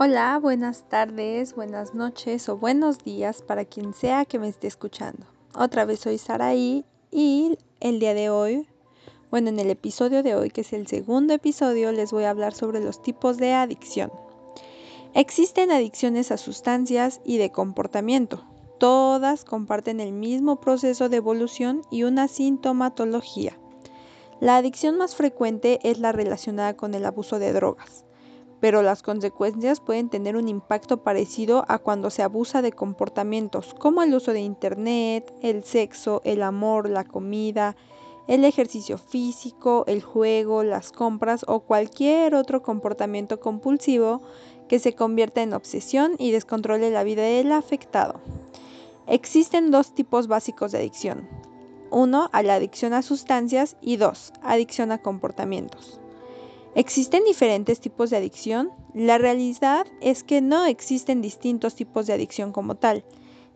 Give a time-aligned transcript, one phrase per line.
[0.00, 5.26] Hola, buenas tardes, buenas noches o buenos días para quien sea que me esté escuchando.
[5.56, 8.68] Otra vez soy Saraí y el día de hoy,
[9.32, 12.54] bueno, en el episodio de hoy, que es el segundo episodio, les voy a hablar
[12.54, 14.12] sobre los tipos de adicción.
[15.14, 18.44] Existen adicciones a sustancias y de comportamiento.
[18.78, 23.58] Todas comparten el mismo proceso de evolución y una sintomatología.
[24.38, 28.04] La adicción más frecuente es la relacionada con el abuso de drogas
[28.60, 34.02] pero las consecuencias pueden tener un impacto parecido a cuando se abusa de comportamientos como
[34.02, 37.76] el uso de Internet, el sexo, el amor, la comida,
[38.26, 44.22] el ejercicio físico, el juego, las compras o cualquier otro comportamiento compulsivo
[44.68, 48.20] que se convierta en obsesión y descontrole la vida del afectado.
[49.06, 51.26] Existen dos tipos básicos de adicción.
[51.90, 55.98] Uno, a la adicción a sustancias y dos, adicción a comportamientos.
[56.78, 58.70] ¿Existen diferentes tipos de adicción?
[58.94, 63.04] La realidad es que no existen distintos tipos de adicción como tal,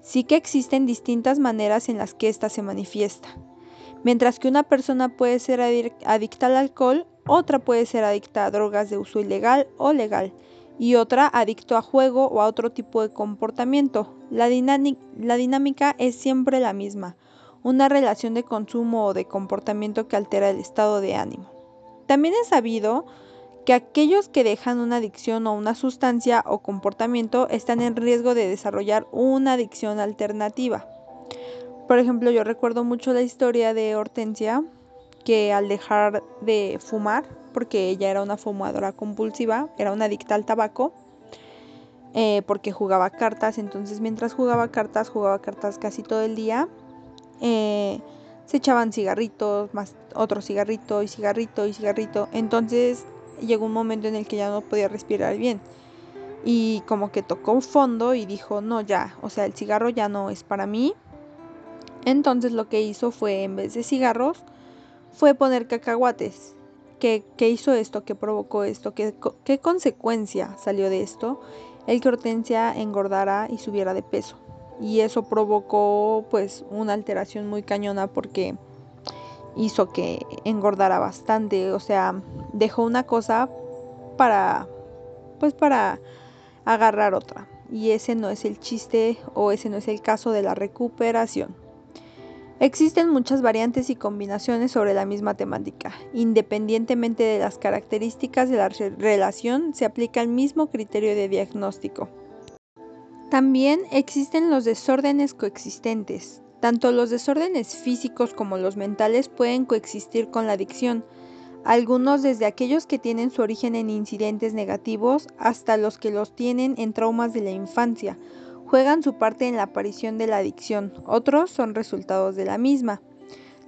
[0.00, 3.28] sí que existen distintas maneras en las que ésta se manifiesta.
[4.02, 5.60] Mientras que una persona puede ser
[6.04, 10.32] adicta al alcohol, otra puede ser adicta a drogas de uso ilegal o legal,
[10.76, 14.16] y otra adicto a juego o a otro tipo de comportamiento.
[14.32, 17.16] La, la dinámica es siempre la misma,
[17.62, 21.51] una relación de consumo o de comportamiento que altera el estado de ánimo.
[22.12, 23.06] También es sabido
[23.64, 28.48] que aquellos que dejan una adicción o una sustancia o comportamiento están en riesgo de
[28.48, 30.86] desarrollar una adicción alternativa.
[31.88, 34.62] Por ejemplo, yo recuerdo mucho la historia de Hortensia,
[35.24, 40.44] que al dejar de fumar, porque ella era una fumadora compulsiva, era una adicta al
[40.44, 40.92] tabaco,
[42.12, 46.68] eh, porque jugaba cartas, entonces mientras jugaba cartas, jugaba cartas casi todo el día.
[47.40, 48.02] Eh,
[48.52, 52.28] se echaban cigarritos, más otro cigarrito y cigarrito y cigarrito.
[52.32, 53.06] Entonces
[53.40, 55.58] llegó un momento en el que ya no podía respirar bien.
[56.44, 60.28] Y como que tocó fondo y dijo, no, ya, o sea, el cigarro ya no
[60.28, 60.92] es para mí.
[62.04, 64.44] Entonces lo que hizo fue, en vez de cigarros,
[65.12, 66.54] fue poner cacahuates.
[67.00, 68.04] ¿Qué, qué hizo esto?
[68.04, 68.92] ¿Qué provocó esto?
[68.92, 69.14] ¿Qué,
[69.44, 71.40] ¿Qué consecuencia salió de esto?
[71.86, 74.36] El que Hortensia engordara y subiera de peso
[74.82, 78.56] y eso provocó pues una alteración muy cañona porque
[79.56, 82.20] hizo que engordara bastante, o sea,
[82.52, 83.48] dejó una cosa
[84.16, 84.66] para
[85.38, 86.00] pues para
[86.64, 90.42] agarrar otra y ese no es el chiste o ese no es el caso de
[90.42, 91.54] la recuperación.
[92.60, 95.92] Existen muchas variantes y combinaciones sobre la misma temática.
[96.12, 102.08] Independientemente de las características de la relación, se aplica el mismo criterio de diagnóstico.
[103.32, 106.42] También existen los desórdenes coexistentes.
[106.60, 111.02] Tanto los desórdenes físicos como los mentales pueden coexistir con la adicción,
[111.64, 116.74] algunos desde aquellos que tienen su origen en incidentes negativos hasta los que los tienen
[116.76, 118.18] en traumas de la infancia.
[118.66, 123.00] Juegan su parte en la aparición de la adicción, otros son resultados de la misma.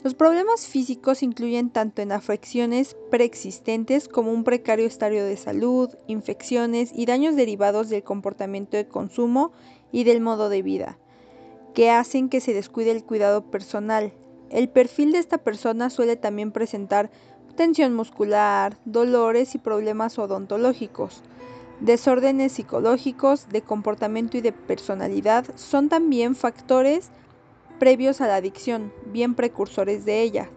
[0.04, 6.90] Los problemas físicos incluyen tanto en afecciones preexistentes como un precario estado de salud, infecciones
[6.94, 9.52] y daños derivados del comportamiento de consumo
[9.92, 10.98] y del modo de vida,
[11.72, 14.12] que hacen que se descuide el cuidado personal.
[14.50, 17.10] El perfil de esta persona suele también presentar
[17.56, 21.22] tensión muscular, dolores y problemas odontológicos.
[21.80, 27.10] Desórdenes psicológicos, de comportamiento y de personalidad son también factores
[27.78, 30.50] previos a la adicción, bien precursores de ella.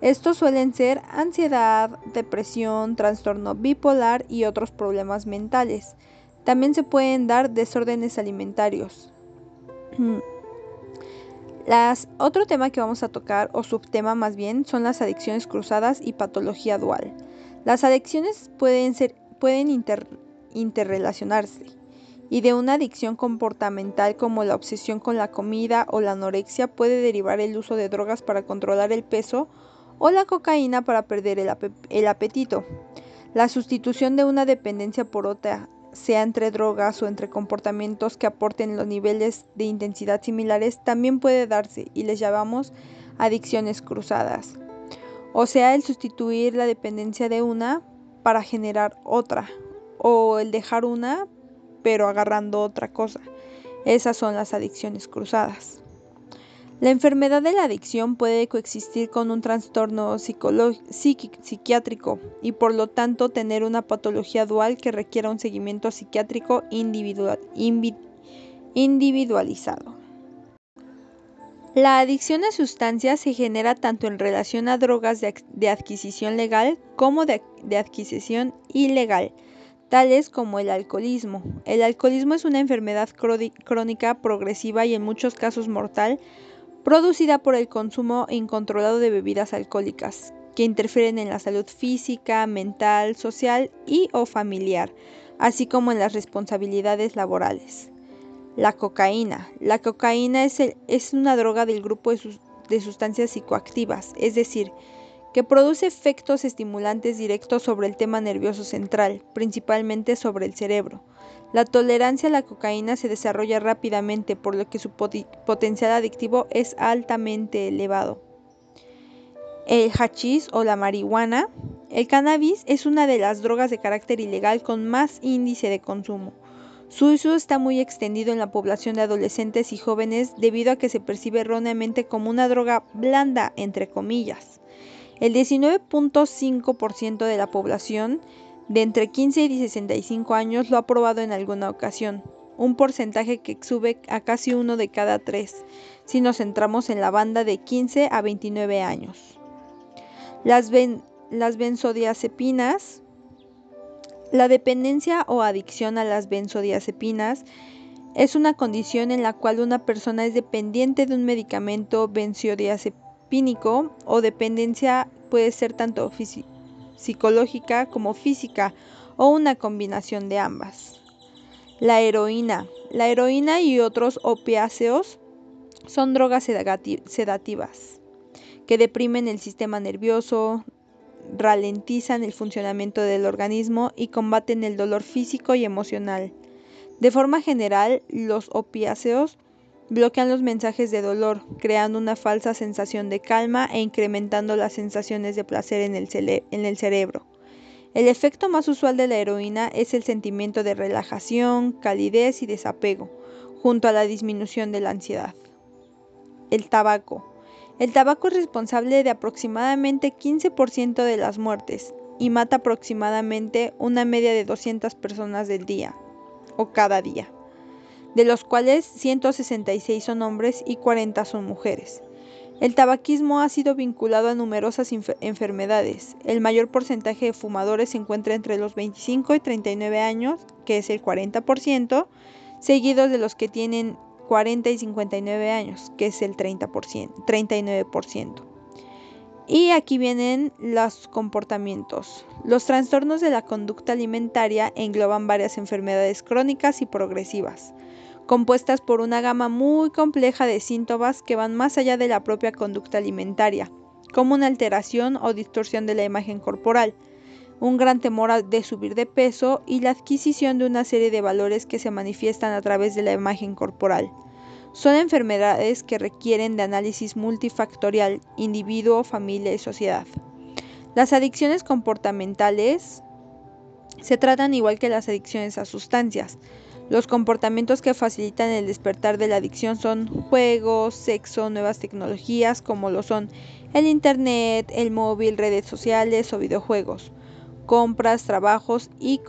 [0.00, 5.96] Estos suelen ser ansiedad, depresión, trastorno bipolar y otros problemas mentales.
[6.44, 9.12] También se pueden dar desórdenes alimentarios.
[11.66, 16.00] Las, otro tema que vamos a tocar, o subtema más bien, son las adicciones cruzadas
[16.00, 17.12] y patología dual.
[17.64, 19.68] Las adicciones pueden, ser, pueden
[20.54, 21.64] interrelacionarse
[22.28, 27.00] y de una adicción comportamental como la obsesión con la comida o la anorexia puede
[27.00, 29.48] derivar el uso de drogas para controlar el peso
[29.98, 32.64] o la cocaína para perder el, apetito.
[33.34, 38.76] La sustitución de una dependencia por otra, sea entre drogas o entre comportamientos que aporten
[38.76, 42.72] los niveles de intensidad similares, también puede darse y les llamamos
[43.18, 44.58] adicciones cruzadas.
[45.32, 47.82] O sea, el sustituir la dependencia de una
[48.22, 49.48] para generar otra,
[49.98, 51.26] o el dejar una
[51.86, 53.20] pero agarrando otra cosa.
[53.84, 55.78] Esas son las adicciones cruzadas.
[56.80, 63.28] La enfermedad de la adicción puede coexistir con un trastorno psiquiátrico y por lo tanto
[63.28, 66.64] tener una patología dual que requiera un seguimiento psiquiátrico
[68.74, 69.94] individualizado.
[71.76, 77.26] La adicción a sustancias se genera tanto en relación a drogas de, adquisición legal como
[77.26, 79.32] de adquisición ilegal
[79.88, 81.42] tales como el alcoholismo.
[81.64, 86.18] El alcoholismo es una enfermedad crónica, progresiva y en muchos casos mortal,
[86.84, 93.16] producida por el consumo incontrolado de bebidas alcohólicas, que interfieren en la salud física, mental,
[93.16, 94.92] social y o familiar,
[95.38, 97.90] así como en las responsabilidades laborales.
[98.56, 99.50] La cocaína.
[99.60, 104.72] La cocaína es, una droga del grupo de sustancias psicoactivas, es decir,
[105.36, 111.02] que produce efectos estimulantes directos sobre el tema nervioso central, principalmente sobre el cerebro.
[111.52, 116.74] La tolerancia a la cocaína se desarrolla rápidamente, por lo que su potencial adictivo es
[116.78, 118.18] altamente elevado.
[119.66, 121.50] El hachís o la marihuana.
[121.90, 126.32] El cannabis es una de las drogas de carácter ilegal con más índice de consumo.
[126.88, 130.88] Su uso está muy extendido en la población de adolescentes y jóvenes debido a que
[130.88, 134.62] se percibe erróneamente como una droga blanda, entre comillas.
[135.20, 138.20] El 19.5% de la población
[138.68, 142.22] de entre 15 y 65 años lo ha probado en alguna ocasión,
[142.58, 145.64] un porcentaje que sube a casi uno de cada tres
[146.04, 149.40] si nos centramos en la banda de 15 a 29 años.
[150.44, 153.02] Las, benzodiazepinas,
[154.32, 157.44] la dependencia o adicción a las benzodiazepinas
[158.14, 162.08] es una condición en la cual una persona es dependiente de un medicamento
[163.30, 166.10] benzodiazepínico o dependencia puede ser tanto
[166.96, 168.72] psicológica como física
[169.16, 171.00] o una combinación de ambas.
[171.80, 172.66] La heroína.
[172.90, 175.18] La heroína y otros opiáceos
[175.86, 178.00] son drogas sedativas
[178.66, 180.64] que deprimen el sistema nervioso,
[181.36, 186.32] ralentizan el funcionamiento del organismo y combaten el dolor físico y emocional.
[186.98, 189.38] De forma general, los opiáceos
[189.88, 195.36] bloquean los mensajes de dolor, creando una falsa sensación de calma e incrementando las sensaciones
[195.36, 197.26] de placer en el, cerebro.
[197.94, 203.10] El efecto más usual de la heroína es el sentimiento de relajación, calidez y desapego,
[203.62, 205.34] junto a la disminución de la ansiedad.
[206.50, 207.32] El tabaco.
[207.78, 214.32] El tabaco es responsable de aproximadamente 15% de las muertes y mata aproximadamente una media
[214.32, 215.94] de 200 personas del día
[216.56, 217.30] o cada día
[218.16, 222.02] de los cuales 166 son hombres y 40 son mujeres.
[222.62, 224.90] El tabaquismo ha sido vinculado a numerosas
[225.20, 226.16] enfermedades.
[226.24, 230.88] El mayor porcentaje de fumadores se encuentra entre los 25 y 39 años, que es
[230.88, 232.06] el 40%,
[232.58, 233.98] seguidos de los que tienen
[234.28, 238.42] 40 y 59 años, que es el 30%, 39%.
[239.46, 242.24] Y aquí vienen los comportamientos.
[242.44, 247.74] Los trastornos de la conducta alimentaria engloban varias enfermedades crónicas y progresivas
[248.26, 252.52] compuestas por una gama muy compleja de síntomas que van más allá de la propia
[252.52, 253.70] conducta alimentaria,
[254.12, 256.94] como una alteración o distorsión de la imagen corporal,
[257.60, 261.66] un gran temor de subir de peso y la adquisición de una serie de valores
[261.66, 264.10] que se manifiestan a través de la imagen corporal.
[264.72, 270.06] Son enfermedades que requieren de análisis multifactorial, individuo, familia y sociedad.
[270.94, 273.02] Las adicciones comportamentales
[274.02, 276.38] se tratan igual que las adicciones a sustancias,
[276.88, 282.90] los comportamientos que facilitan el despertar de la adicción son juegos, sexo, nuevas tecnologías como
[282.90, 283.28] lo son
[283.74, 287.10] el Internet, el móvil, redes sociales o videojuegos,
[287.66, 289.20] compras, trabajos y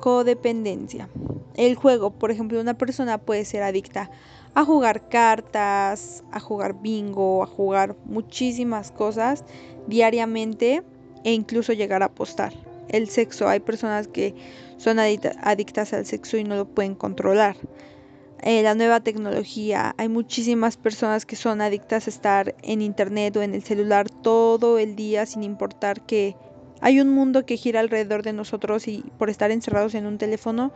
[0.00, 1.08] codependencia.
[1.54, 4.10] El juego, por ejemplo, una persona puede ser adicta
[4.54, 9.44] a jugar cartas, a jugar bingo, a jugar muchísimas cosas
[9.86, 10.82] diariamente
[11.22, 13.48] e incluso llegar a apostar el sexo.
[13.48, 14.34] Hay personas que
[14.76, 17.56] son adictas al sexo y no lo pueden controlar.
[18.42, 23.42] Eh, la nueva tecnología, hay muchísimas personas que son adictas a estar en internet o
[23.42, 26.36] en el celular todo el día sin importar que
[26.80, 30.72] hay un mundo que gira alrededor de nosotros y por estar encerrados en un teléfono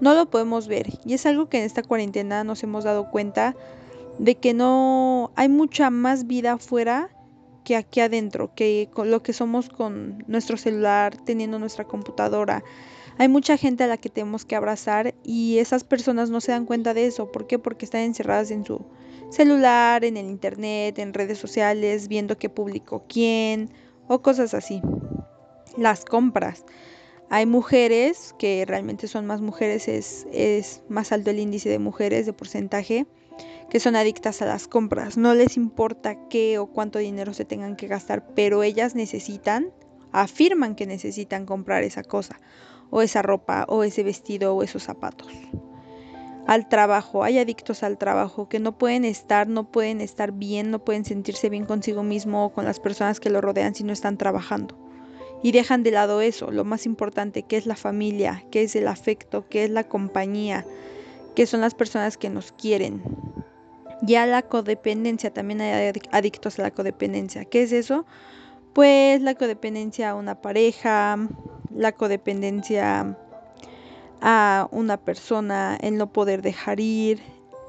[0.00, 0.86] no lo podemos ver.
[1.04, 3.56] Y es algo que en esta cuarentena nos hemos dado cuenta
[4.18, 7.10] de que no hay mucha más vida afuera
[7.70, 12.64] que aquí adentro, que con lo que somos con nuestro celular, teniendo nuestra computadora.
[13.16, 16.66] Hay mucha gente a la que tenemos que abrazar y esas personas no se dan
[16.66, 17.30] cuenta de eso.
[17.30, 17.60] ¿Por qué?
[17.60, 18.84] Porque están encerradas en su
[19.30, 23.70] celular, en el internet, en redes sociales, viendo qué publicó quién
[24.08, 24.82] o cosas así.
[25.76, 26.64] Las compras.
[27.28, 32.26] Hay mujeres que realmente son más mujeres, es, es más alto el índice de mujeres
[32.26, 33.06] de porcentaje
[33.70, 35.16] que son adictas a las compras.
[35.16, 39.72] No les importa qué o cuánto dinero se tengan que gastar, pero ellas necesitan,
[40.12, 42.40] afirman que necesitan comprar esa cosa,
[42.90, 45.28] o esa ropa, o ese vestido, o esos zapatos.
[46.46, 50.80] Al trabajo, hay adictos al trabajo que no pueden estar, no pueden estar bien, no
[50.80, 54.18] pueden sentirse bien consigo mismo o con las personas que lo rodean si no están
[54.18, 54.76] trabajando.
[55.42, 58.86] y dejan de lado eso, lo más importante, que es la familia, que es el
[58.86, 60.66] afecto, que es la compañía,
[61.34, 63.02] que son las personas que nos quieren.
[64.02, 67.44] Ya la codependencia, también hay adictos a la codependencia.
[67.44, 68.06] ¿Qué es eso?
[68.72, 71.18] Pues la codependencia a una pareja,
[71.74, 73.16] la codependencia
[74.22, 77.20] a una persona, el no poder dejar ir.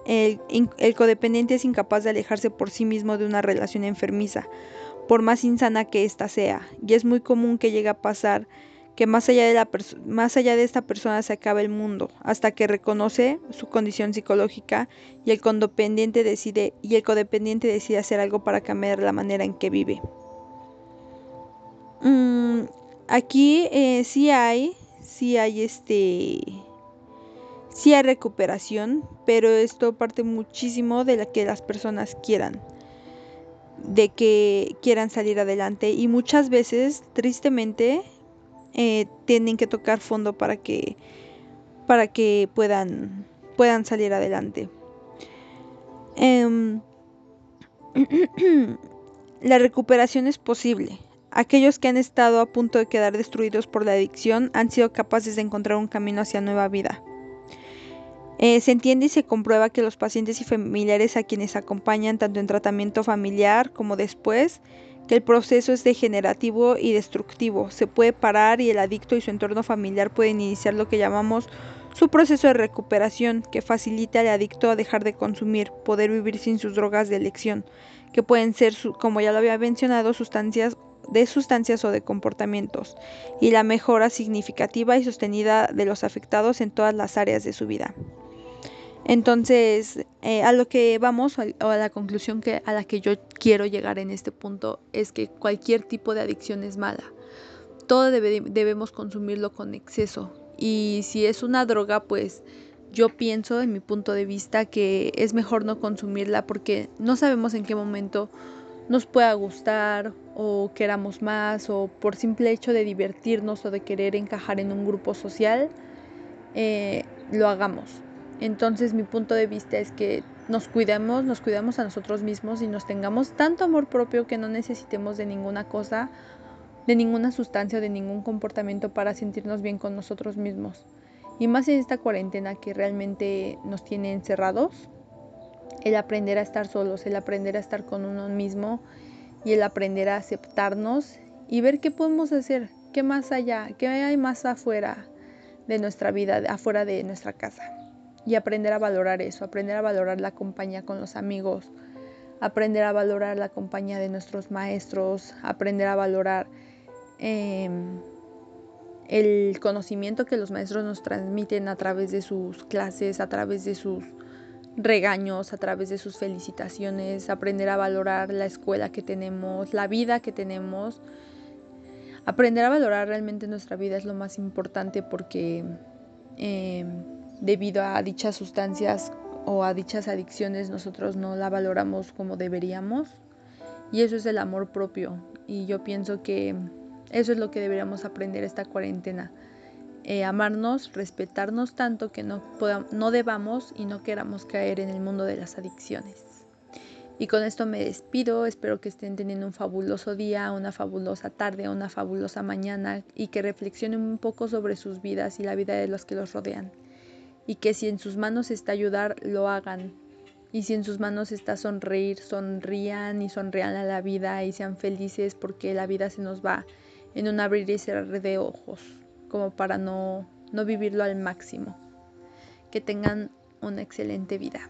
[0.06, 0.40] El,
[0.78, 4.48] el codependiente es incapaz de alejarse por sí mismo de una relación enfermiza
[5.08, 6.62] por más insana que ésta sea.
[6.86, 8.48] Y es muy común que llegue a pasar
[8.96, 9.70] que más allá, de la
[10.06, 14.90] más allá de esta persona se acaba el mundo, hasta que reconoce su condición psicológica
[15.26, 19.54] y el codependiente decide, y el codependiente decide hacer algo para cambiar la manera en
[19.54, 20.02] que vive.
[22.02, 22.64] Mm,
[23.08, 26.42] aquí eh, sí hay, sí hay este,
[27.74, 32.62] sí hay recuperación, pero esto parte muchísimo de la que las personas quieran
[33.84, 38.04] de que quieran salir adelante y muchas veces tristemente
[38.74, 40.98] eh, tienen que tocar fondo para que
[41.88, 43.26] para que puedan
[43.58, 44.70] puedan salir adelante.
[46.16, 46.82] Em,
[49.42, 51.00] la recuperación es posible.
[51.32, 55.36] Aquellos que han estado a punto de quedar destruidos por la adicción han sido capaces
[55.36, 57.02] de encontrar un camino hacia nueva vida.
[58.38, 62.40] Eh, se entiende y se comprueba que los pacientes y familiares a quienes acompañan tanto
[62.40, 64.62] en tratamiento familiar como después,
[65.08, 67.72] que el proceso es degenerativo y destructivo.
[67.72, 71.50] Se puede parar y el adicto y su entorno familiar pueden iniciar lo que llamamos
[71.94, 76.58] su proceso de recuperación, que facilita al adicto a dejar de consumir, poder vivir sin
[76.58, 77.66] sus drogas de elección,
[78.14, 80.78] que pueden ser, como ya lo había mencionado, sustancias
[81.10, 82.96] de sustancias o de comportamientos,
[83.42, 87.68] y la mejora significativa y sostenida de los afectados en todas las áreas de su
[87.68, 87.94] vida.
[89.06, 93.14] Entonces, eh, a lo que vamos, o a la conclusión que, a la que yo
[93.40, 97.04] quiero llegar en este punto, es que cualquier tipo de adicción es mala.
[97.88, 100.32] Todo debemos consumirlo con exceso.
[100.58, 102.44] Y si es una droga, pues
[102.92, 107.54] yo pienso, en mi punto de vista, que es mejor no consumirla porque no sabemos
[107.54, 108.30] en qué momento
[108.90, 114.16] nos pueda gustar o queramos más o por simple hecho de divertirnos o de querer
[114.16, 115.70] encajar en un grupo social,
[116.54, 118.02] eh, lo hagamos.
[118.42, 122.68] Entonces mi punto de vista es que nos cuidemos, nos cuidamos a nosotros mismos y
[122.68, 126.10] nos tengamos tanto amor propio que no necesitemos de ninguna cosa,
[126.88, 130.88] de ninguna sustancia o de ningún comportamiento para sentirnos bien con nosotros mismos.
[131.38, 134.90] Y más en esta cuarentena que realmente nos tiene encerrados,
[135.84, 138.82] el aprender a estar solos, el aprender a estar con uno mismo
[139.46, 144.18] y el aprender a aceptarnos y ver qué podemos hacer, qué más allá, qué hay
[144.18, 145.06] más afuera
[145.68, 147.81] de nuestra vida, afuera de nuestra casa
[148.26, 151.72] y aprender a valorar eso, aprender a valorar la compañía con los amigos,
[152.40, 156.48] aprender a valorar la compañía de nuestros maestros, aprender a valorar
[157.20, 158.00] em,
[159.08, 163.76] el conocimiento que los maestros nos transmiten a través de sus clases, a través de
[163.76, 164.04] sus
[164.78, 170.20] regaños, a través de sus felicitaciones, aprender a valorar la escuela que tenemos, la vida
[170.20, 171.02] que tenemos.
[172.26, 175.66] Aprender a valorar realmente nuestra vida es lo más importante porque
[176.38, 179.12] em, debido a dichas sustancias
[179.46, 183.10] o a dichas adicciones nosotros no la valoramos como deberíamos
[183.92, 185.18] y eso es el amor propio
[185.48, 186.56] y yo pienso que
[187.12, 189.32] eso es lo que deberíamos aprender esta cuarentena.
[190.04, 192.42] Eh, amarnos, respetarnos tanto que no,
[192.92, 196.26] no debamos y no queramos caer en el mundo de las adicciones.
[197.20, 201.70] Y con esto me despido, espero que estén teniendo un fabuloso día, una fabulosa tarde,
[201.70, 205.88] una fabulosa mañana y que reflexionen un poco sobre sus vidas y la vida de
[205.88, 206.72] los que los rodean
[207.48, 209.94] y que si en sus manos está ayudar, lo hagan.
[210.52, 214.78] Y si en sus manos está sonreír, sonrían y sonrían a la vida y sean
[214.78, 216.66] felices porque la vida se nos va
[217.16, 218.82] en un abrir y cerrar de ojos,
[219.30, 221.78] como para no, no vivirlo al máximo.
[222.70, 223.32] Que tengan
[223.62, 224.70] una excelente vida.